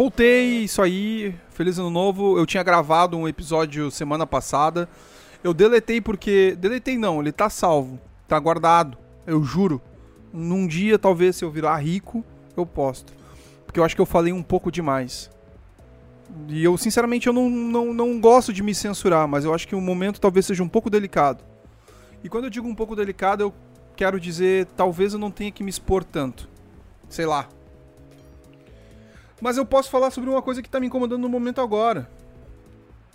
Voltei, 0.00 0.64
isso 0.64 0.80
aí. 0.80 1.34
Feliz 1.50 1.78
ano 1.78 1.90
novo. 1.90 2.38
Eu 2.38 2.46
tinha 2.46 2.62
gravado 2.62 3.18
um 3.18 3.28
episódio 3.28 3.90
semana 3.90 4.26
passada. 4.26 4.88
Eu 5.44 5.52
deletei 5.52 6.00
porque. 6.00 6.56
Deletei 6.58 6.96
não, 6.96 7.20
ele 7.20 7.30
tá 7.30 7.50
salvo. 7.50 8.00
Tá 8.26 8.38
guardado. 8.38 8.96
Eu 9.26 9.44
juro. 9.44 9.78
Num 10.32 10.66
dia, 10.66 10.98
talvez, 10.98 11.36
se 11.36 11.44
eu 11.44 11.50
virar 11.50 11.76
rico, 11.76 12.24
eu 12.56 12.64
posto. 12.64 13.12
Porque 13.66 13.78
eu 13.78 13.84
acho 13.84 13.94
que 13.94 14.00
eu 14.00 14.06
falei 14.06 14.32
um 14.32 14.42
pouco 14.42 14.72
demais. 14.72 15.30
E 16.48 16.64
eu, 16.64 16.78
sinceramente, 16.78 17.26
eu 17.26 17.34
não, 17.34 17.50
não, 17.50 17.92
não 17.92 18.18
gosto 18.18 18.54
de 18.54 18.62
me 18.62 18.74
censurar, 18.74 19.28
mas 19.28 19.44
eu 19.44 19.52
acho 19.52 19.68
que 19.68 19.74
o 19.74 19.82
momento 19.82 20.18
talvez 20.18 20.46
seja 20.46 20.62
um 20.62 20.68
pouco 20.68 20.88
delicado. 20.88 21.44
E 22.24 22.28
quando 22.30 22.44
eu 22.44 22.50
digo 22.50 22.66
um 22.66 22.74
pouco 22.74 22.96
delicado, 22.96 23.42
eu 23.42 23.54
quero 23.94 24.18
dizer, 24.18 24.64
talvez 24.74 25.12
eu 25.12 25.18
não 25.18 25.30
tenha 25.30 25.52
que 25.52 25.62
me 25.62 25.68
expor 25.68 26.02
tanto. 26.02 26.48
Sei 27.10 27.26
lá. 27.26 27.46
Mas 29.40 29.56
eu 29.56 29.64
posso 29.64 29.90
falar 29.90 30.10
sobre 30.10 30.28
uma 30.28 30.42
coisa 30.42 30.62
que 30.62 30.68
tá 30.68 30.78
me 30.78 30.86
incomodando 30.86 31.22
no 31.22 31.28
momento 31.28 31.60
agora. 31.60 32.10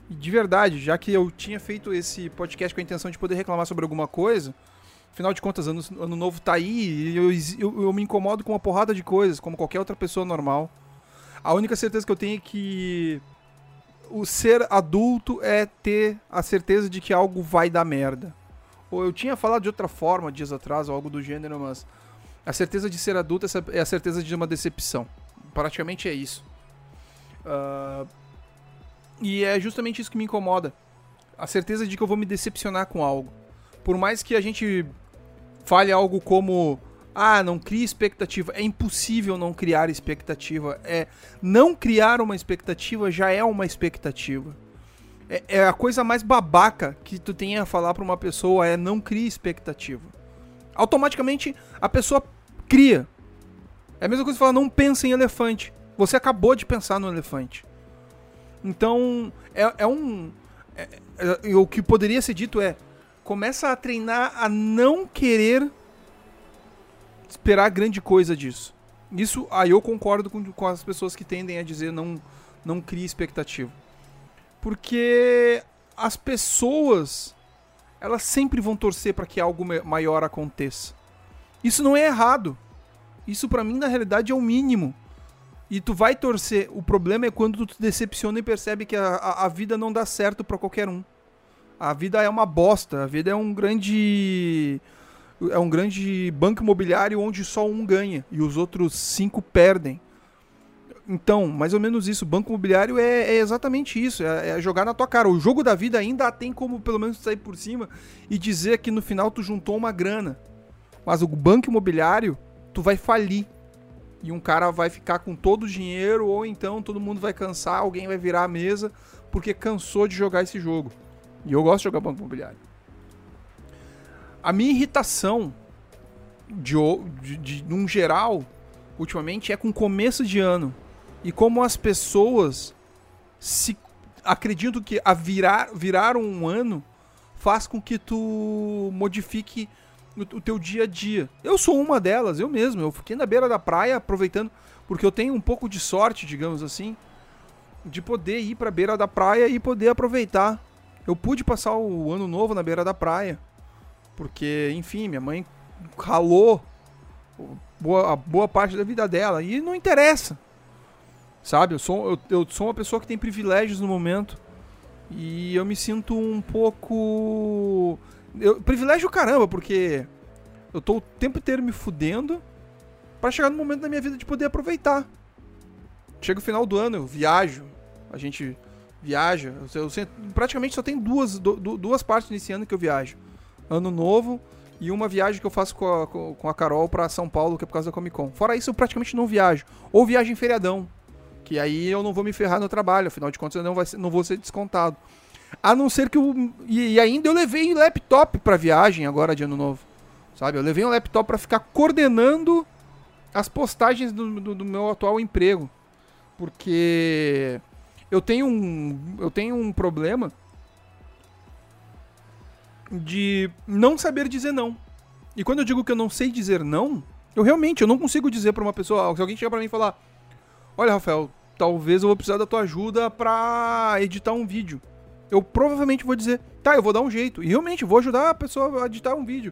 De 0.10 0.32
verdade, 0.32 0.80
já 0.80 0.98
que 0.98 1.12
eu 1.12 1.30
tinha 1.32 1.60
feito 1.60 1.94
esse 1.94 2.30
podcast 2.30 2.74
com 2.74 2.82
a 2.82 2.84
intenção 2.84 3.12
de 3.12 3.18
poder 3.18 3.36
reclamar 3.36 3.66
sobre 3.66 3.84
alguma 3.84 4.08
coisa, 4.08 4.54
afinal 5.12 5.34
de 5.34 5.42
contas, 5.42 5.68
ano, 5.68 5.82
ano 6.00 6.16
novo 6.16 6.40
tá 6.42 6.54
aí 6.54 7.12
e 7.12 7.18
eu, 7.18 7.32
eu, 7.60 7.84
eu 7.84 7.94
me 7.94 8.04
incomodo 8.04 8.44
com 8.44 8.54
uma 8.54 8.60
porrada 8.60 8.94
de 8.94 9.04
coisas, 9.04 9.40
como 9.40 9.58
qualquer 9.58 9.80
outra 9.80 9.96
pessoa 9.96 10.26
normal. 10.26 10.70
A 11.44 11.54
única 11.54 11.76
certeza 11.76 12.06
que 12.06 12.12
eu 12.12 12.16
tenho 12.16 12.38
é 12.38 12.42
que 12.44 13.22
o 14.10 14.26
ser 14.26 14.66
adulto 14.72 15.40
é 15.44 15.66
ter 15.66 16.18
a 16.30 16.42
certeza 16.42 16.90
de 16.90 17.02
que 17.02 17.14
algo 17.14 17.42
vai 17.42 17.70
dar 17.70 17.86
merda. 17.86 18.34
Ou 18.92 19.04
eu 19.04 19.12
tinha 19.12 19.36
falado 19.36 19.64
de 19.64 19.70
outra 19.70 19.88
forma 19.88 20.32
dias 20.32 20.52
atrás, 20.52 20.90
ou 20.90 20.96
algo 20.96 21.10
do 21.10 21.22
gênero, 21.22 21.60
mas 21.60 21.86
a 22.46 22.54
certeza 22.54 22.90
de 22.90 22.98
ser 22.98 23.16
adulto 23.16 23.46
é 23.72 23.80
a 23.80 23.86
certeza 23.86 24.24
de 24.24 24.34
uma 24.34 24.46
decepção. 24.48 25.08
Praticamente 25.56 26.08
é 26.10 26.14
isso. 26.14 26.44
Uh, 27.46 28.08
e 29.22 29.44
é 29.44 29.60
justamente 29.60 30.02
isso 30.02 30.12
que 30.12 30.18
me 30.18 30.26
incomoda. 30.26 30.74
A 31.38 31.48
certeza 31.48 31.88
de 31.88 31.96
que 31.96 32.04
eu 32.04 32.08
vou 32.08 32.18
me 32.18 32.26
decepcionar 32.26 32.88
com 32.88 33.04
algo. 33.04 33.34
Por 33.84 33.98
mais 33.98 34.22
que 34.22 34.36
a 34.36 34.42
gente 34.42 34.86
fale 35.64 35.92
algo 35.92 36.20
como 36.20 36.80
ah, 37.16 37.42
não 37.42 37.58
crie 37.58 37.86
expectativa. 37.86 38.52
É 38.54 38.62
impossível 38.62 39.38
não 39.38 39.54
criar 39.54 39.90
expectativa. 39.90 40.78
É 40.84 41.08
não 41.42 41.74
criar 41.74 42.20
uma 42.20 42.36
expectativa 42.36 43.10
já 43.10 43.32
é 43.32 43.42
uma 43.42 43.66
expectativa. 43.66 44.54
É, 45.30 45.42
é 45.48 45.66
a 45.66 45.72
coisa 45.72 46.04
mais 46.04 46.22
babaca 46.22 46.98
que 47.06 47.18
tu 47.18 47.34
tem 47.34 47.58
a 47.58 47.66
falar 47.66 47.94
para 47.94 48.04
uma 48.04 48.18
pessoa 48.18 48.68
é 48.68 48.76
não 48.76 49.00
crie 49.00 49.26
expectativa. 49.26 50.04
Automaticamente 50.76 51.56
a 51.80 51.88
pessoa 51.88 52.22
cria. 52.68 53.08
É 54.00 54.06
a 54.06 54.08
mesma 54.08 54.24
coisa 54.24 54.36
que 54.36 54.40
falar 54.40 54.54
não 54.54 54.70
pensa 54.70 55.08
em 55.08 55.12
elefante. 55.12 55.74
Você 55.98 56.18
acabou 56.18 56.56
de 56.56 56.66
pensar 56.66 57.00
no 57.00 57.08
elefante. 57.08 57.66
Então 58.64 59.32
é, 59.54 59.74
é 59.80 59.88
um 59.88 60.32
é, 60.76 60.88
é, 61.18 61.56
o 61.56 61.66
que 61.66 61.82
poderia 61.82 62.22
ser 62.22 62.34
dito 62.34 62.60
é 62.60 62.76
começa 63.24 63.72
a 63.72 63.76
treinar 63.76 64.34
a 64.36 64.50
não 64.50 65.08
querer 65.08 65.72
esperar 67.28 67.70
grande 67.70 68.02
coisa 68.02 68.36
disso. 68.36 68.74
Isso 69.12 69.48
aí 69.50 69.72
eu 69.72 69.82
concordo 69.82 70.30
com, 70.30 70.44
com 70.52 70.68
as 70.68 70.84
pessoas 70.84 71.16
que 71.16 71.24
tendem 71.24 71.58
a 71.58 71.64
dizer 71.64 71.92
não, 71.92 72.22
não 72.64 72.82
crie 72.82 73.06
expectativa. 73.06 73.72
Porque 74.62 75.64
as 75.96 76.18
pessoas 76.18 77.36
elas 78.00 78.24
sempre 78.24 78.62
vão 78.62 78.76
torcer 78.76 79.14
para 79.14 79.26
que 79.26 79.40
algo 79.40 79.66
maior 79.84 80.24
aconteça. 80.24 80.94
Isso 81.64 81.82
não 81.82 81.98
é 81.98 82.06
errado. 82.06 82.58
Isso 83.28 83.50
para 83.50 83.64
mim 83.64 83.78
na 83.78 83.88
realidade 83.88 84.32
é 84.32 84.36
o 84.36 84.42
mínimo. 84.42 84.94
E 85.70 85.82
tu 85.82 85.94
vai 85.94 86.16
torcer. 86.16 86.70
O 86.72 86.82
problema 86.82 87.26
é 87.26 87.32
quando 87.32 87.58
tu 87.58 87.66
te 87.66 87.82
decepciona 87.82 88.40
e 88.40 88.44
percebe 88.44 88.86
que 88.86 88.96
a, 88.96 89.16
a, 89.16 89.46
a 89.46 89.48
vida 89.48 89.78
não 89.78 89.92
dá 89.92 90.06
certo 90.06 90.44
para 90.44 90.58
qualquer 90.58 90.88
um. 90.88 91.04
A 91.80 91.94
vida 91.94 92.22
é 92.22 92.30
uma 92.30 92.46
bosta. 92.46 93.04
A 93.04 93.08
vida 93.08 93.32
é 93.32 93.36
um 93.36 93.54
grande 93.54 94.80
é 95.52 95.60
um 95.60 95.70
grande 95.70 96.32
banco 96.32 96.64
imobiliário 96.64 97.20
onde 97.20 97.44
só 97.44 97.68
um 97.68 97.86
ganha 97.86 98.26
e 98.32 98.42
os 98.42 98.56
outros 98.56 98.94
cinco 98.94 99.42
perdem. 99.42 100.00
Então, 101.08 101.48
mais 101.48 101.74
ou 101.74 101.80
menos 101.80 102.08
isso. 102.08 102.26
Banco 102.26 102.50
imobiliário 102.50 102.98
é, 102.98 103.36
é 103.36 103.38
exatamente 103.38 104.04
isso. 104.04 104.24
É, 104.24 104.50
é, 104.52 104.62
jogar 104.62 104.86
na 104.86 104.94
tua 104.94 105.08
cara. 105.08 105.30
O 105.30 105.40
jogo 105.40 105.64
da 105.64 105.76
vida 105.76 106.00
ainda 106.00 106.32
tem 106.32 106.52
como 106.52 106.80
pelo 106.80 107.00
menos 107.00 107.18
sair 107.18 107.38
por 107.38 107.56
cima 107.56 107.90
e 108.30 108.38
dizer 108.38 108.80
que 108.80 108.90
no 108.90 109.02
final 109.02 109.30
tu 109.30 109.44
juntou 109.44 109.78
uma 109.78 109.92
grana. 109.92 110.40
Mas 111.06 111.22
o 111.22 111.28
banco 111.28 111.70
imobiliário, 111.70 112.36
tu 112.76 112.82
vai 112.82 112.98
falir. 112.98 113.48
E 114.22 114.32
um 114.32 114.40
cara 114.40 114.70
vai 114.70 114.90
ficar 114.90 115.20
com 115.20 115.36
todo 115.36 115.64
o 115.64 115.68
dinheiro, 115.68 116.28
ou 116.28 116.46
então 116.46 116.82
todo 116.82 117.00
mundo 117.00 117.22
vai 117.22 117.34
cansar, 117.34 117.80
alguém 117.80 118.08
vai 118.08 118.18
virar 118.18 118.44
a 118.44 118.48
mesa 118.48 118.92
porque 119.32 119.54
cansou 119.54 120.08
de 120.08 120.16
jogar 120.16 120.44
esse 120.44 120.60
jogo. 120.60 120.92
E 121.46 121.54
eu 121.54 121.64
gosto 121.64 121.80
de 121.80 121.84
jogar 121.86 122.00
banco 122.00 122.20
imobiliário. 122.20 122.58
A 124.42 124.52
minha 124.54 124.72
irritação, 124.72 125.54
de, 126.50 126.76
de, 127.22 127.38
de 127.38 127.64
num 127.64 127.88
geral, 127.88 128.44
ultimamente, 128.98 129.52
é 129.52 129.58
com 129.58 129.72
começo 129.72 130.24
de 130.24 130.40
ano. 130.40 130.74
E 131.24 131.32
como 131.32 131.64
as 131.64 131.76
pessoas 131.76 132.74
se 133.40 133.78
acreditam 134.24 134.82
que 134.82 135.02
a 135.04 135.14
virar, 135.14 135.70
virar 135.74 136.18
um 136.18 136.48
ano 136.48 136.84
faz 137.36 137.68
com 137.68 137.82
que 137.82 138.00
tu 138.00 138.90
modifique 138.94 139.70
o, 140.18 140.42
teu 140.42 140.58
dia 140.58 140.84
a 140.84 140.88
dia. 140.88 141.30
Eu 141.44 141.58
sou 141.58 141.80
uma 141.80 142.00
delas, 142.00 142.40
eu 142.40 142.48
mesmo. 142.48 142.82
Eu 142.82 142.92
fiquei 142.92 143.16
na 143.16 143.26
beira 143.26 143.50
da 143.50 143.60
praia 143.60 143.98
aproveitando, 143.98 144.50
porque 144.88 145.06
eu 145.06 145.12
tenho 145.12 145.34
um 145.34 145.42
pouco 145.42 145.68
de 145.68 145.80
sorte, 145.80 146.26
digamos 146.26 146.64
assim, 146.64 146.96
de 147.86 148.02
poder 148.02 148.40
ir 148.40 148.56
para 148.56 148.70
a 148.70 148.72
beira 148.72 148.98
da 148.98 149.08
praia 149.08 149.48
e 149.48 149.60
poder 149.60 149.90
aproveitar. 149.90 150.60
Eu 151.06 151.16
pude 151.16 151.44
passar 151.44 151.76
o 151.76 152.12
ano 152.12 152.28
novo 152.28 152.56
na 152.56 152.64
beira 152.64 152.84
da 152.84 152.94
praia. 152.94 153.38
Porque, 154.16 154.72
enfim, 154.76 155.08
minha 155.08 155.22
mãe 155.22 155.46
ralou 155.98 156.64
boa, 157.80 158.14
a 158.14 158.16
boa 158.16 158.48
parte 158.48 158.76
da 158.76 158.84
vida 158.84 159.08
dela. 159.08 159.44
E 159.44 159.62
não 159.62 159.76
interessa. 159.76 160.38
Sabe? 161.44 161.76
Eu 161.76 161.80
sou, 161.80 162.12
eu, 162.12 162.20
eu 162.30 162.48
sou 162.50 162.68
uma 162.68 162.74
pessoa 162.74 163.00
que 163.00 163.06
tem 163.06 163.18
privilégios 163.18 163.80
no 163.80 163.88
momento. 163.88 164.38
E 165.12 165.56
eu 165.56 165.64
me 165.64 165.76
sinto 165.76 166.18
um 166.18 166.42
pouco. 166.42 168.00
Eu, 168.40 168.62
privilégio 168.62 169.10
caramba, 169.10 169.48
porque 169.48 170.06
eu 170.74 170.82
tô 170.82 170.98
o 170.98 171.02
tempo 171.02 171.38
inteiro 171.38 171.64
me 171.64 171.72
fudendo 171.72 172.42
para 173.22 173.32
chegar 173.32 173.50
no 173.50 173.58
momento 173.58 173.82
da 173.82 173.90
minha 173.90 174.02
vida 174.02 174.18
de 174.18 174.26
poder 174.26 174.46
aproveitar. 174.46 175.08
Chega 176.22 176.40
o 176.40 176.44
final 176.44 176.66
do 176.66 176.78
ano, 176.78 176.98
eu 176.98 177.06
viajo. 177.06 177.66
A 178.12 178.18
gente 178.18 178.58
viaja. 179.02 179.54
Eu, 179.74 179.84
eu, 179.84 180.08
praticamente 180.34 180.76
só 180.76 180.82
tem 180.82 180.98
duas, 180.98 181.40
duas 181.40 182.04
partes 182.04 182.30
nesse 182.30 182.52
ano 182.52 182.66
que 182.66 182.74
eu 182.74 182.78
viajo 182.78 183.18
ano 183.70 183.90
novo 183.92 184.40
e 184.80 184.92
uma 184.92 185.08
viagem 185.08 185.40
que 185.40 185.48
eu 185.48 185.52
faço 185.52 185.76
com 185.76 186.04
a, 186.04 186.08
com 186.08 186.50
a 186.50 186.54
Carol 186.54 186.90
para 186.90 187.08
São 187.08 187.30
Paulo, 187.30 187.58
que 187.58 187.64
é 187.64 187.68
por 187.68 187.74
causa 187.74 187.90
da 187.90 187.94
Comic 187.94 188.16
Con. 188.16 188.32
Fora 188.32 188.56
isso, 188.56 188.70
eu 188.70 188.74
praticamente 188.74 189.16
não 189.16 189.26
viajo. 189.26 189.66
Ou 189.92 190.06
viagem 190.06 190.34
em 190.34 190.36
feriadão, 190.36 190.88
que 191.44 191.58
aí 191.58 191.88
eu 191.88 192.04
não 192.04 192.14
vou 192.14 192.24
me 192.24 192.34
ferrar 192.34 192.60
no 192.60 192.68
trabalho, 192.68 193.08
afinal 193.08 193.32
de 193.32 193.40
contas 193.40 193.56
eu 193.56 193.64
não, 193.64 193.74
vai 193.74 193.86
ser, 193.86 193.98
não 193.98 194.10
vou 194.10 194.24
ser 194.24 194.38
descontado. 194.38 194.98
A 195.62 195.76
não 195.76 195.90
ser 195.90 196.10
que 196.10 196.18
eu. 196.18 196.54
E, 196.68 196.94
e 196.94 197.00
ainda 197.00 197.28
eu 197.28 197.34
levei 197.34 197.74
laptop 197.74 198.38
pra 198.40 198.58
viagem 198.58 199.06
agora 199.06 199.36
de 199.36 199.44
ano 199.44 199.58
novo. 199.58 199.80
Sabe? 200.36 200.58
Eu 200.58 200.62
levei 200.62 200.84
um 200.86 200.90
laptop 200.90 201.26
para 201.26 201.38
ficar 201.38 201.60
coordenando 201.60 202.66
as 203.34 203.50
postagens 203.50 204.12
do, 204.12 204.40
do, 204.40 204.56
do, 204.56 204.66
meu 204.66 204.90
atual 204.90 205.20
emprego. 205.20 205.70
Porque 206.38 207.60
eu 208.12 208.22
tenho 208.22 208.46
um. 208.46 209.18
Eu 209.20 209.32
tenho 209.32 209.56
um 209.56 209.72
problema 209.72 210.32
de 212.92 213.50
não 213.68 213.98
saber 213.98 214.28
dizer 214.28 214.52
não. 214.52 214.76
E 215.36 215.44
quando 215.44 215.60
eu 215.60 215.66
digo 215.66 215.84
que 215.84 215.92
eu 215.92 215.96
não 215.96 216.10
sei 216.10 216.32
dizer 216.32 216.64
não, 216.64 217.04
eu 217.36 217.44
realmente 217.44 217.82
eu 217.82 217.88
não 217.88 217.98
consigo 217.98 218.30
dizer 218.30 218.54
para 218.54 218.64
uma 218.64 218.74
pessoa, 218.74 219.14
se 219.16 219.22
alguém 219.22 219.36
chegar 219.36 219.50
para 219.50 219.60
mim 219.60 219.66
e 219.66 219.70
falar: 219.70 219.98
"Olha, 220.78 220.94
Rafael, 220.94 221.30
talvez 221.58 222.04
eu 222.04 222.10
vou 222.10 222.16
precisar 222.16 222.38
da 222.38 222.46
tua 222.46 222.62
ajuda 222.62 223.10
para 223.10 223.96
editar 224.00 224.34
um 224.34 224.46
vídeo". 224.46 224.82
Eu 225.36 225.42
provavelmente 225.42 226.06
vou 226.06 226.16
dizer: 226.16 226.40
"Tá, 226.64 226.76
eu 226.76 226.82
vou 226.82 226.94
dar 226.94 227.02
um 227.02 227.12
jeito". 227.12 227.44
E 227.44 227.48
realmente 227.48 227.84
vou 227.84 227.98
ajudar 227.98 228.30
a 228.30 228.34
pessoa 228.34 228.84
a 228.84 228.86
editar 228.86 229.14
um 229.16 229.26
vídeo. 229.26 229.52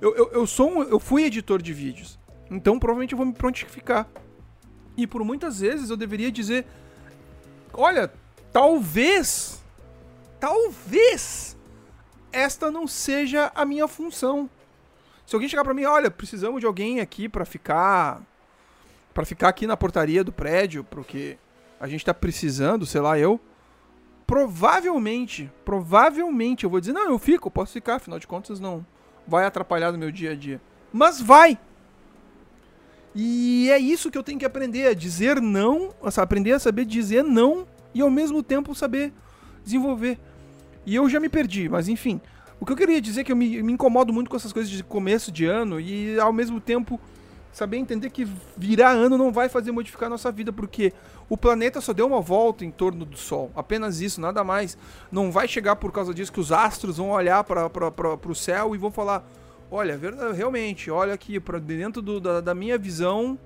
Eu, 0.00 0.14
eu, 0.16 0.30
eu 0.32 0.46
sou 0.46 0.68
um, 0.70 0.82
eu 0.82 0.98
fui 0.98 1.24
editor 1.24 1.62
de 1.62 1.72
vídeos. 1.72 2.18
Então 2.50 2.80
provavelmente 2.80 3.12
eu 3.12 3.16
vou 3.16 3.26
me 3.26 3.32
prontificar. 3.32 4.08
E 4.96 5.06
por 5.06 5.22
muitas 5.22 5.60
vezes 5.60 5.88
eu 5.88 5.96
deveria 5.96 6.32
dizer: 6.32 6.66
"Olha, 7.72 8.12
talvez 8.52 9.62
talvez 10.40 11.56
esta 12.32 12.68
não 12.68 12.88
seja 12.88 13.52
a 13.54 13.64
minha 13.64 13.86
função. 13.86 14.50
Se 15.24 15.36
alguém 15.36 15.48
chegar 15.48 15.62
para 15.62 15.74
mim, 15.74 15.84
olha, 15.84 16.10
precisamos 16.10 16.58
de 16.58 16.66
alguém 16.66 16.98
aqui 16.98 17.28
para 17.28 17.44
ficar 17.44 18.20
para 19.14 19.24
ficar 19.24 19.48
aqui 19.48 19.64
na 19.64 19.76
portaria 19.76 20.24
do 20.24 20.32
prédio, 20.32 20.82
porque 20.82 21.38
a 21.78 21.86
gente 21.86 22.04
tá 22.04 22.12
precisando, 22.12 22.84
sei 22.84 23.00
lá, 23.00 23.16
eu 23.16 23.40
provavelmente, 24.30 25.50
provavelmente 25.64 26.62
eu 26.62 26.70
vou 26.70 26.78
dizer, 26.78 26.92
não, 26.92 27.10
eu 27.10 27.18
fico, 27.18 27.50
posso 27.50 27.72
ficar, 27.72 27.96
afinal 27.96 28.16
de 28.16 28.28
contas 28.28 28.60
não 28.60 28.86
vai 29.26 29.44
atrapalhar 29.44 29.90
no 29.90 29.98
meu 29.98 30.12
dia 30.12 30.30
a 30.30 30.34
dia. 30.36 30.60
Mas 30.92 31.20
vai. 31.20 31.58
E 33.12 33.68
é 33.72 33.78
isso 33.78 34.08
que 34.08 34.16
eu 34.16 34.22
tenho 34.22 34.38
que 34.38 34.44
aprender, 34.44 34.86
a 34.86 34.94
dizer 34.94 35.40
não, 35.40 35.92
aprender 36.16 36.52
a 36.52 36.60
saber 36.60 36.84
dizer 36.84 37.24
não 37.24 37.66
e 37.92 38.00
ao 38.00 38.08
mesmo 38.08 38.40
tempo 38.40 38.72
saber 38.72 39.12
desenvolver. 39.64 40.16
E 40.86 40.94
eu 40.94 41.08
já 41.08 41.18
me 41.18 41.28
perdi, 41.28 41.68
mas 41.68 41.88
enfim. 41.88 42.20
O 42.60 42.64
que 42.64 42.70
eu 42.70 42.76
queria 42.76 43.00
dizer 43.00 43.22
é 43.22 43.24
que 43.24 43.32
eu 43.32 43.36
me, 43.36 43.60
me 43.64 43.72
incomodo 43.72 44.12
muito 44.12 44.30
com 44.30 44.36
essas 44.36 44.52
coisas 44.52 44.70
de 44.70 44.84
começo 44.84 45.32
de 45.32 45.44
ano 45.44 45.80
e 45.80 46.20
ao 46.20 46.32
mesmo 46.32 46.60
tempo 46.60 47.00
saber 47.52 47.78
entender 47.78 48.10
que 48.10 48.28
virar 48.56 48.90
ano 48.90 49.18
não 49.18 49.32
vai 49.32 49.48
fazer 49.48 49.72
modificar 49.72 50.06
a 50.06 50.10
nossa 50.10 50.30
vida, 50.30 50.52
porque 50.52 50.92
o 51.30 51.36
planeta 51.36 51.80
só 51.80 51.92
deu 51.92 52.08
uma 52.08 52.20
volta 52.20 52.64
em 52.64 52.72
torno 52.72 53.04
do 53.04 53.16
Sol. 53.16 53.52
Apenas 53.54 54.00
isso, 54.00 54.20
nada 54.20 54.42
mais. 54.42 54.76
Não 55.12 55.30
vai 55.30 55.46
chegar 55.46 55.76
por 55.76 55.92
causa 55.92 56.12
disso 56.12 56.32
que 56.32 56.40
os 56.40 56.50
astros 56.50 56.96
vão 56.96 57.10
olhar 57.10 57.44
para 57.44 57.70
o 58.28 58.34
céu 58.34 58.74
e 58.74 58.78
vão 58.78 58.90
falar: 58.90 59.24
olha, 59.70 59.96
realmente, 60.34 60.90
olha 60.90 61.14
aqui, 61.14 61.40
dentro 61.62 62.02
do, 62.02 62.18
da, 62.18 62.40
da, 62.40 62.52
minha 62.52 62.76
visão, 62.76 63.38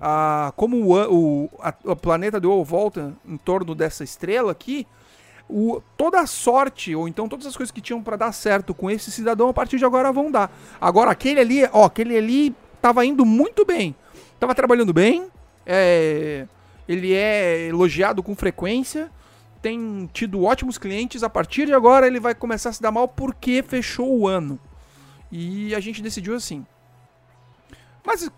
a, 0.00 0.52
como 0.56 0.78
o, 0.78 1.44
o, 1.44 1.50
a, 1.60 1.94
planeta 1.94 2.40
deu 2.40 2.60
a 2.60 2.64
volta 2.64 3.14
em 3.24 3.36
torno 3.36 3.72
dessa 3.72 4.02
estrela 4.02 4.50
aqui. 4.50 4.84
O, 5.48 5.80
toda 5.96 6.20
a 6.20 6.26
sorte, 6.26 6.94
ou 6.94 7.06
então 7.06 7.28
todas 7.28 7.46
as 7.46 7.56
coisas 7.56 7.70
que 7.70 7.80
tinham 7.80 8.02
para 8.02 8.16
dar 8.16 8.32
certo 8.32 8.74
com 8.74 8.90
esse 8.90 9.12
cidadão, 9.12 9.48
a 9.48 9.54
partir 9.54 9.78
de 9.78 9.84
agora 9.84 10.10
vão 10.10 10.28
dar. 10.28 10.52
Agora, 10.80 11.12
aquele 11.12 11.38
ali, 11.38 11.60
ó, 11.72 11.84
aquele 11.84 12.18
ali 12.18 12.54
tava 12.82 13.06
indo 13.06 13.24
muito 13.24 13.64
bem. 13.64 13.94
Tava 14.40 14.56
trabalhando 14.56 14.92
bem. 14.92 15.28
É, 15.64 16.46
ele 16.88 17.12
é 17.12 17.66
elogiado 17.68 18.22
com 18.22 18.34
frequência. 18.34 19.10
Tem 19.60 20.08
tido 20.12 20.44
ótimos 20.44 20.78
clientes. 20.78 21.22
A 21.22 21.28
partir 21.28 21.66
de 21.66 21.74
agora 21.74 22.06
ele 22.06 22.18
vai 22.18 22.34
começar 22.34 22.70
a 22.70 22.72
se 22.72 22.80
dar 22.80 22.90
mal 22.90 23.06
porque 23.06 23.62
fechou 23.62 24.18
o 24.18 24.26
ano. 24.26 24.58
E 25.30 25.74
a 25.74 25.80
gente 25.80 26.00
decidiu 26.00 26.34
assim. 26.34 26.64
Mas, 28.04 28.30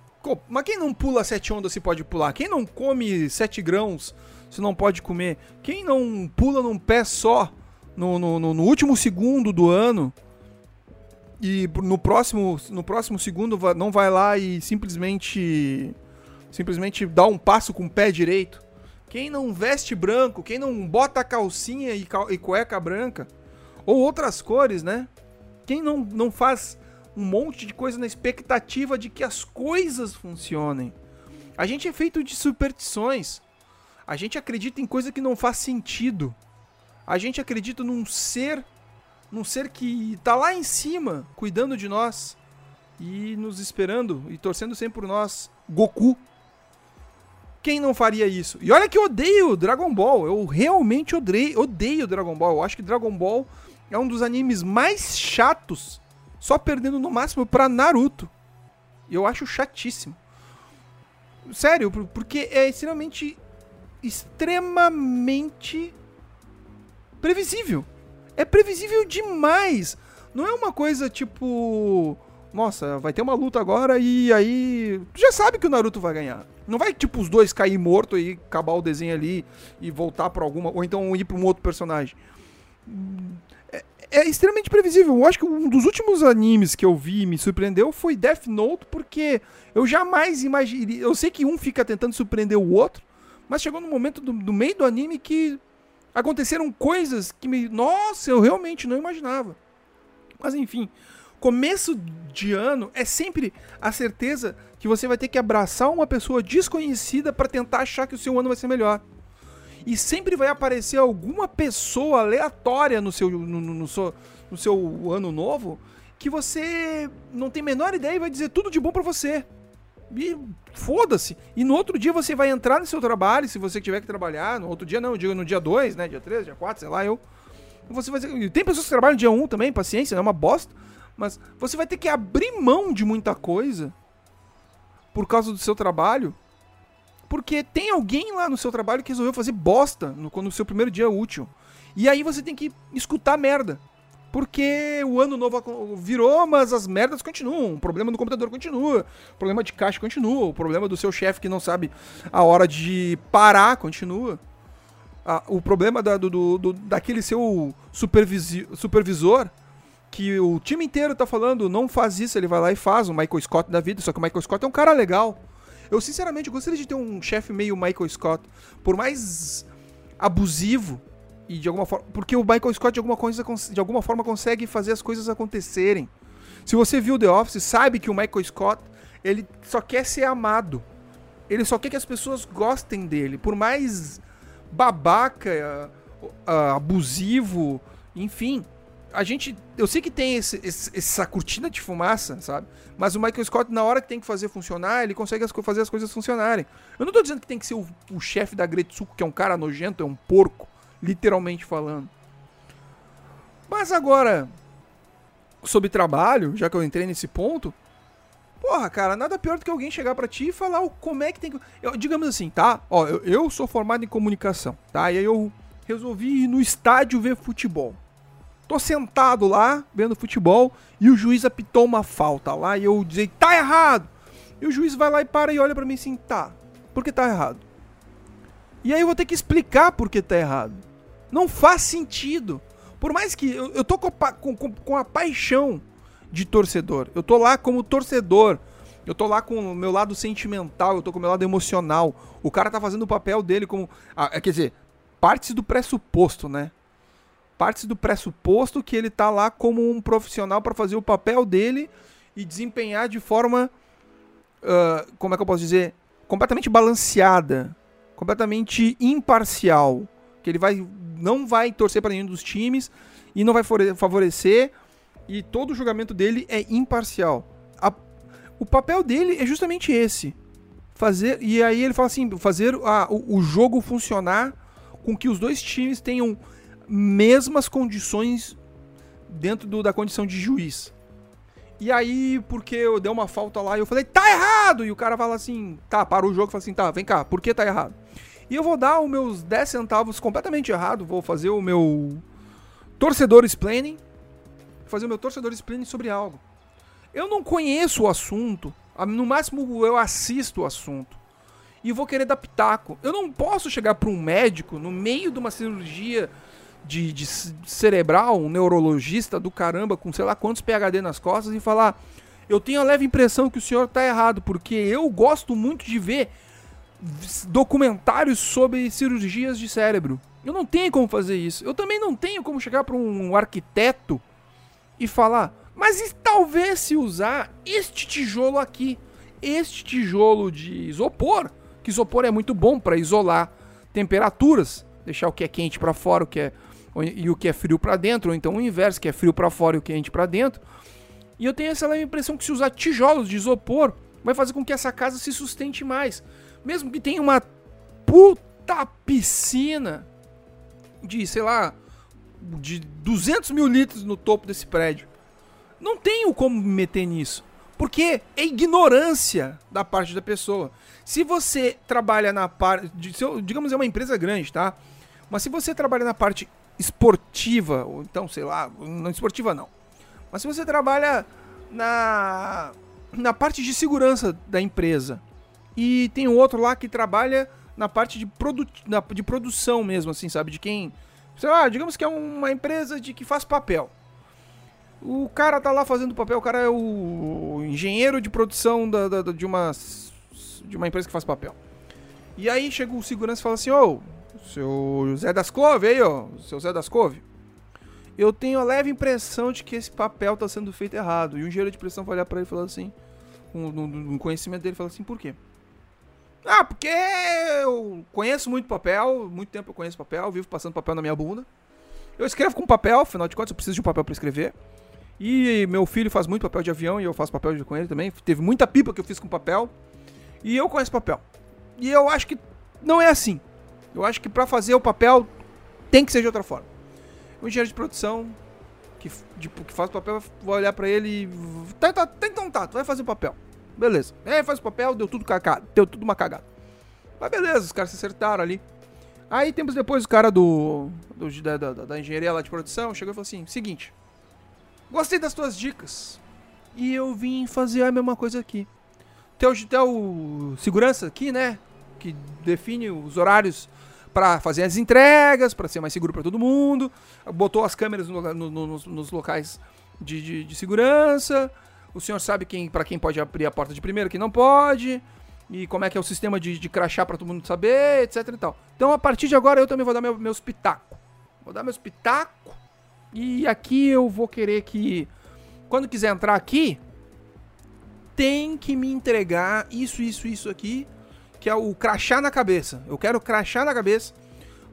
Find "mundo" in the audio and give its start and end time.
456.39-456.91, 467.29-467.47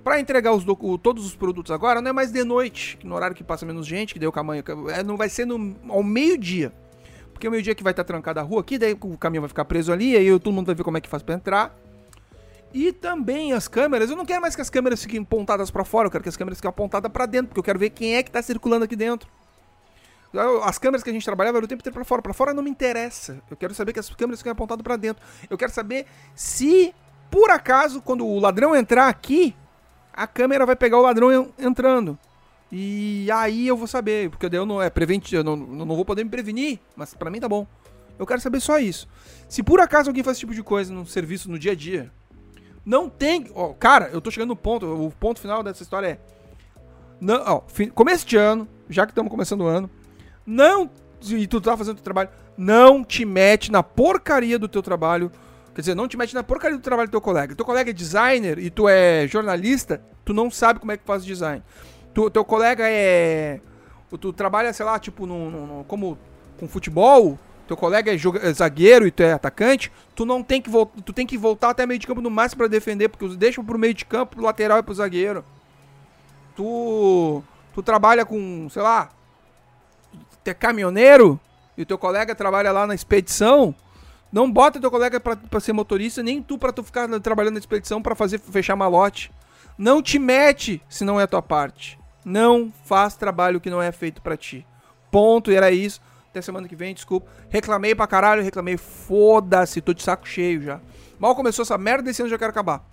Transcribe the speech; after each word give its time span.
para 0.04 0.20
entregar 0.20 0.54
os 0.54 0.64
todos 1.02 1.26
os 1.26 1.36
produtos 1.36 1.72
agora, 1.72 2.02
não 2.02 2.10
é 2.10 2.14
mais 2.14 2.32
de 2.32 2.44
noite, 2.44 2.98
no 3.04 3.16
horário 3.16 3.36
que 3.36 3.44
passa 3.44 3.66
menos 3.66 3.86
gente, 3.86 4.14
que 4.14 4.20
deu 4.20 4.32
camanho, 4.32 4.64
é, 4.90 5.04
não 5.04 5.18
vai 5.18 5.28
ser 5.28 5.46
no, 5.46 5.76
ao 5.90 6.02
meio-dia. 6.04 6.72
Porque 7.34 7.46
é 7.46 7.50
o 7.50 7.52
meio-dia 7.52 7.76
que 7.76 7.84
vai 7.84 7.92
estar 7.92 8.04
tá 8.04 8.08
trancada 8.08 8.40
a 8.40 8.44
rua 8.44 8.62
aqui, 8.62 8.78
daí 8.78 8.94
o 8.94 9.18
caminhão 9.18 9.42
vai 9.42 9.50
ficar 9.50 9.66
preso 9.66 9.92
ali, 9.92 10.16
aí 10.16 10.28
todo 10.40 10.54
mundo 10.54 10.68
vai 10.68 10.76
ver 10.76 10.84
como 10.84 10.98
é 10.98 11.02
que 11.02 11.10
faz 11.10 11.24
para 11.24 11.36
entrar. 11.36 11.78
E 12.74 12.92
também 12.92 13.54
as 13.54 13.68
câmeras, 13.68 14.10
eu 14.10 14.16
não 14.16 14.26
quero 14.26 14.42
mais 14.42 14.56
que 14.56 14.62
as 14.62 14.70
câmeras 14.70 15.02
fiquem 15.02 15.22
apontadas 15.22 15.70
para 15.70 15.84
fora, 15.84 16.08
eu 16.08 16.12
quero 16.12 16.24
que 16.24 16.30
as 16.30 16.38
câmeras 16.38 16.58
fiquem 16.58 16.70
apontadas 16.70 17.12
para 17.12 17.26
dentro, 17.26 17.48
porque 17.48 17.60
eu 17.60 17.64
quero 17.64 17.80
ver 17.80 17.90
quem 17.90 18.16
é 18.16 18.24
que 18.24 18.32
tá 18.32 18.42
circulando 18.42 18.86
aqui 18.86 18.96
dentro. 18.96 19.30
As 20.64 20.78
câmeras 20.78 21.04
que 21.04 21.10
a 21.10 21.14
gente 21.14 21.26
trabalhava 21.26 21.58
era 21.58 21.66
o 21.66 21.68
tempo 21.68 21.82
inteiro 21.82 21.94
para 21.94 22.06
fora, 22.06 22.22
para 22.22 22.34
fora 22.34 22.54
não 22.54 22.64
me 22.64 22.70
interessa. 22.70 23.42
Eu 23.50 23.58
quero 23.58 23.74
saber 23.74 23.94
que 23.94 24.00
as 24.00 24.10
câmeras 24.10 24.40
fiquem 24.40 24.52
apontadas 24.52 24.84
para 24.84 24.96
dentro. 24.98 25.24
Eu 25.50 25.58
quero 25.58 25.72
saber 25.72 26.06
se 26.36 26.94
por 27.30 27.50
acaso 27.50 28.02
quando 28.02 28.26
o 28.26 28.40
ladrão 28.40 28.76
entrar 28.76 29.08
aqui, 29.08 29.56
a 30.14 30.28
câmera 30.28 30.66
vai 30.66 30.76
pegar 30.76 30.98
o 30.98 31.02
ladrão 31.02 31.54
entrando. 31.58 32.18
E 32.72 33.30
aí 33.32 33.68
eu 33.68 33.78
vou 33.78 33.88
saber, 33.88 34.30
porque 34.30 34.54
eu 34.54 34.66
não 34.66 34.82
é 34.82 34.90
preventivo, 34.90 35.40
eu 35.40 35.44
não, 35.44 35.56
não 35.56 35.96
vou 35.96 36.04
poder 36.04 36.24
me 36.24 36.30
prevenir, 36.30 36.80
mas 36.96 37.14
para 37.14 37.30
mim 37.30 37.40
tá 37.40 37.48
bom. 37.48 37.66
Eu 38.20 38.26
quero 38.26 38.42
saber 38.42 38.60
só 38.60 38.78
isso. 38.80 39.08
Se 39.48 39.64
por 39.64 39.80
acaso 39.80 40.10
alguém 40.10 40.24
faz 40.24 40.36
esse 40.36 40.42
tipo 40.42 40.54
de 40.54 40.64
coisa 40.64 40.94
no 40.94 41.06
serviço 41.06 41.50
no 41.50 41.58
dia 41.58 41.72
a 41.72 41.76
dia, 41.76 42.12
não 42.86 43.10
tem, 43.10 43.50
ó, 43.54 43.74
cara, 43.74 44.10
eu 44.12 44.20
tô 44.20 44.32
chegando 44.32 44.50
no 44.50 44.56
ponto, 44.56 44.86
o 44.86 45.12
ponto 45.12 45.40
final 45.40 45.64
dessa 45.64 45.84
história 45.84 46.08
é 46.08 46.20
não, 47.20 47.42
ó, 47.46 47.62
começo 47.96 48.26
de 48.28 48.38
ano, 48.38 48.68
já 48.90 49.06
que 49.06 49.12
estamos 49.12 49.32
começando 49.32 49.62
o 49.62 49.66
ano, 49.66 49.90
não 50.48 50.90
e 51.30 51.46
tu 51.46 51.60
tá 51.60 51.76
fazendo 51.76 51.98
o 51.98 52.02
trabalho, 52.02 52.30
Não 52.58 53.04
te 53.04 53.26
mete 53.26 53.72
na 53.72 53.84
porcaria 53.84 54.58
do 54.58 54.68
teu 54.68 54.82
trabalho. 54.82 55.32
Quer 55.76 55.82
dizer, 55.82 55.96
não 55.96 56.08
te 56.08 56.18
mete 56.18 56.34
na 56.34 56.42
porcaria 56.42 56.78
do 56.78 56.82
trabalho 56.82 57.10
do 57.10 57.12
teu 57.12 57.22
colega. 57.22 57.56
Teu 57.56 57.66
colega 57.66 57.90
é 57.90 57.94
designer 57.94 58.58
e 58.58 58.70
tu 58.70 58.88
é 58.88 59.28
jornalista, 59.28 60.02
tu 60.26 60.34
não 60.34 60.50
sabe 60.50 60.80
como 60.80 60.92
é 60.92 60.98
que 60.98 61.04
faz 61.04 61.24
design. 61.24 61.62
Tu, 62.14 62.30
teu 62.32 62.44
colega 62.44 62.84
é. 62.88 63.60
Tu 64.20 64.34
trabalha, 64.34 64.72
sei 64.74 64.86
lá, 64.86 64.98
tipo, 64.98 65.26
no 65.28 65.84
como 65.88 66.18
com 66.58 66.68
futebol, 66.68 67.38
teu 67.68 67.78
colega 67.78 68.14
é, 68.14 68.18
joga, 68.18 68.40
é, 68.40 68.52
zagueiro 68.54 69.06
e 69.06 69.12
tu 69.12 69.22
é 69.22 69.34
atacante, 69.34 69.92
tu 70.16 70.26
não 70.26 70.42
tem 70.42 70.62
que 70.62 70.70
voltar, 70.70 71.02
tu 71.02 71.14
tem 71.14 71.28
que 71.28 71.38
voltar 71.38 71.70
até 71.70 71.86
meio 71.86 72.00
de 72.00 72.08
campo 72.08 72.22
no 72.22 72.32
máximo 72.32 72.60
para 72.60 72.68
defender, 72.68 73.10
porque 73.10 73.28
deixa 73.36 73.62
pro 73.62 73.78
meio 73.78 73.94
de 73.94 74.06
campo, 74.06 74.38
pro 74.38 74.46
lateral 74.46 74.80
e 74.80 74.84
pro 74.84 74.96
zagueiro. 74.96 75.44
Tu 76.56 77.44
tu 77.76 77.84
trabalha 77.84 78.26
com, 78.26 78.68
sei 78.72 78.82
lá, 78.82 79.10
tu 80.48 80.52
é 80.52 80.54
caminhoneiro 80.54 81.40
e 81.78 81.82
o 81.82 81.86
teu 81.86 81.98
colega 81.98 82.34
trabalha 82.34 82.72
lá 82.72 82.88
na 82.88 82.96
expedição, 82.96 83.76
não 84.32 84.52
bota 84.52 84.80
teu 84.80 84.90
colega 84.90 85.20
pra 85.20 85.60
ser 85.60 85.74
motorista, 85.74 86.24
nem 86.24 86.42
tu 86.42 86.58
pra 86.58 86.72
tu 86.72 86.84
ficar 86.84 87.08
trabalhando 87.20 87.54
na 87.54 87.60
expedição 87.60 88.02
para 88.02 88.16
fazer 88.16 88.40
fechar 88.40 88.76
malote. 88.76 89.32
Não 89.78 90.02
te 90.02 90.18
mete 90.18 90.82
se 90.90 91.04
não 91.04 91.20
é 91.20 91.24
a 91.24 91.28
tua 91.28 91.42
parte. 91.42 92.00
Não 92.26 92.72
faz 92.86 93.16
trabalho 93.16 93.62
que 93.62 93.70
não 93.70 93.82
é 93.82 93.92
feito 93.92 94.22
para 94.22 94.36
ti. 94.36 94.66
Ponto, 95.12 95.52
e 95.52 95.56
era 95.56 95.70
isso. 95.70 96.02
Até 96.30 96.42
semana 96.42 96.68
que 96.68 96.76
vem, 96.76 96.94
desculpa. 96.94 97.30
Reclamei 97.50 97.94
pra 97.94 98.08
caralho, 98.08 98.44
reclamei. 98.44 98.76
Foda-se, 98.76 99.82
tô 99.82 99.94
de 99.94 100.02
saco 100.02 100.28
cheio 100.28 100.62
já. 100.62 100.80
Mal 101.20 101.36
começou 101.36 101.64
essa 101.64 101.78
merda 101.78 102.04
desse 102.04 102.22
ano, 102.22 102.30
já 102.30 102.38
quero 102.38 102.50
acabar. 102.50 102.84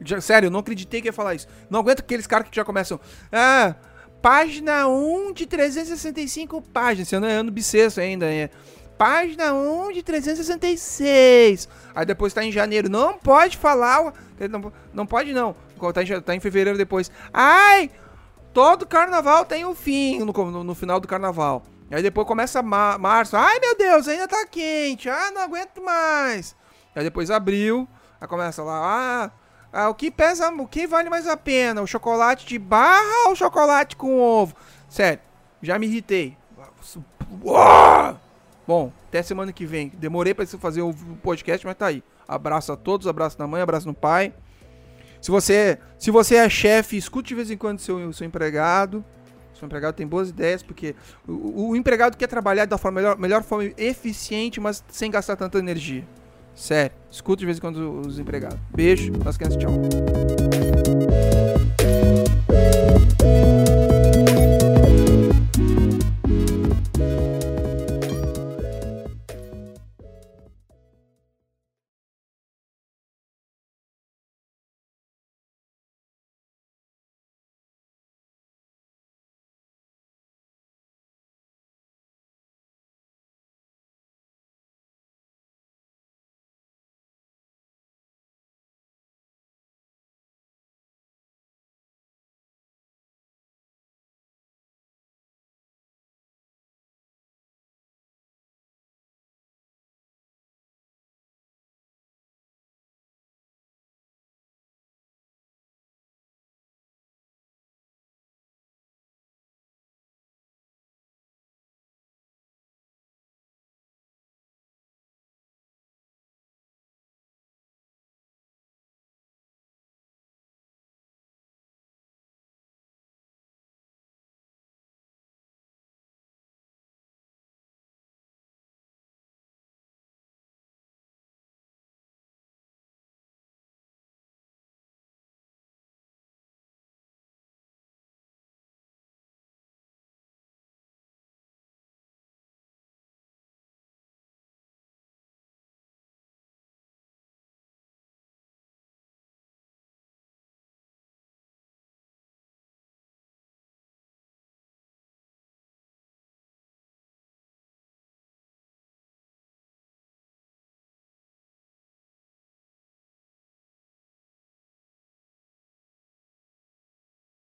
Já, 0.00 0.20
sério, 0.20 0.46
eu 0.46 0.50
não 0.50 0.60
acreditei 0.60 1.02
que 1.02 1.08
ia 1.08 1.12
falar 1.12 1.34
isso. 1.34 1.48
Não 1.68 1.80
aguento 1.80 2.00
aqueles 2.00 2.26
caras 2.26 2.48
que 2.48 2.54
já 2.54 2.64
começam. 2.64 3.00
Ah, 3.32 3.74
página 4.22 4.88
1 4.88 5.32
de 5.32 5.46
365 5.46 6.62
páginas. 6.62 7.08
Esse 7.08 7.16
ano 7.16 7.26
é 7.26 7.32
ano 7.32 7.50
bissexto 7.50 8.00
ainda, 8.00 8.26
é. 8.26 8.50
Página 8.96 9.52
1 9.52 9.92
de 9.92 10.02
366. 10.02 11.68
Aí 11.94 12.04
depois 12.04 12.32
tá 12.34 12.44
em 12.44 12.50
janeiro. 12.50 12.88
Não 12.88 13.16
pode 13.16 13.56
falar. 13.56 14.12
Não, 14.50 14.72
não 14.92 15.06
pode 15.06 15.32
não. 15.32 15.54
Tá 15.94 16.02
em, 16.02 16.20
tá 16.20 16.34
em 16.34 16.40
fevereiro 16.40 16.76
depois. 16.76 17.10
Ai! 17.32 17.90
Todo 18.52 18.86
carnaval 18.86 19.44
tem 19.44 19.64
um 19.64 19.74
fim 19.74 20.18
no, 20.18 20.32
no, 20.32 20.64
no 20.64 20.74
final 20.74 20.98
do 20.98 21.06
carnaval. 21.06 21.62
Aí 21.90 22.02
depois 22.02 22.26
começa 22.26 22.60
ma 22.60 22.98
março. 22.98 23.36
Ai 23.36 23.60
meu 23.60 23.76
Deus, 23.76 24.08
ainda 24.08 24.26
tá 24.26 24.44
quente. 24.46 25.08
Ah, 25.08 25.30
não 25.32 25.42
aguento 25.42 25.80
mais. 25.80 26.56
Aí 26.94 27.04
depois 27.04 27.30
abril. 27.30 27.88
Aí 28.20 28.26
começa 28.26 28.64
lá. 28.64 28.80
Ah, 28.82 29.30
ah, 29.72 29.88
o 29.88 29.94
que 29.94 30.10
pesa, 30.10 30.50
o 30.50 30.66
que 30.66 30.86
vale 30.86 31.10
mais 31.10 31.26
a 31.26 31.36
pena? 31.36 31.82
O 31.82 31.86
chocolate 31.86 32.46
de 32.46 32.58
barra 32.58 33.26
ou 33.26 33.32
o 33.32 33.36
chocolate 33.36 33.96
com 33.96 34.20
ovo? 34.20 34.54
Sério, 34.88 35.20
já 35.62 35.78
me 35.78 35.86
irritei. 35.86 36.36
Bom, 38.66 38.92
até 39.08 39.22
semana 39.22 39.52
que 39.52 39.66
vem. 39.66 39.92
Demorei 39.96 40.34
para 40.34 40.46
fazer 40.46 40.82
o 40.82 40.94
podcast, 41.22 41.66
mas 41.66 41.76
tá 41.76 41.86
aí. 41.86 42.02
Abraço 42.26 42.72
a 42.72 42.76
todos, 42.76 43.06
abraço 43.06 43.38
na 43.38 43.46
mãe, 43.46 43.60
abraço 43.60 43.86
no 43.86 43.94
pai. 43.94 44.32
Se 45.20 45.30
você, 45.30 45.78
se 45.98 46.10
você 46.10 46.36
é 46.36 46.48
chefe, 46.48 46.96
escute 46.96 47.28
de 47.28 47.34
vez 47.34 47.50
em 47.50 47.56
quando 47.56 47.80
seu, 47.80 48.12
seu 48.12 48.26
empregado. 48.26 49.04
Seu 49.54 49.66
empregado 49.66 49.94
tem 49.94 50.06
boas 50.06 50.28
ideias, 50.28 50.62
porque 50.62 50.94
o, 51.26 51.70
o 51.70 51.76
empregado 51.76 52.16
quer 52.16 52.28
trabalhar 52.28 52.64
da 52.64 52.78
forma 52.78 53.00
melhor, 53.00 53.18
melhor 53.18 53.42
forma 53.42 53.72
eficiente, 53.76 54.60
mas 54.60 54.84
sem 54.88 55.10
gastar 55.10 55.34
tanta 55.34 55.58
energia. 55.58 56.06
Sério, 56.58 56.90
escuta 57.08 57.38
de 57.38 57.46
vez 57.46 57.58
em 57.58 57.60
quando 57.60 58.00
os 58.00 58.18
empregados. 58.18 58.58
Beijo, 58.74 59.12
nas 59.24 59.36
crianças, 59.36 59.62
tchau. 59.62 60.77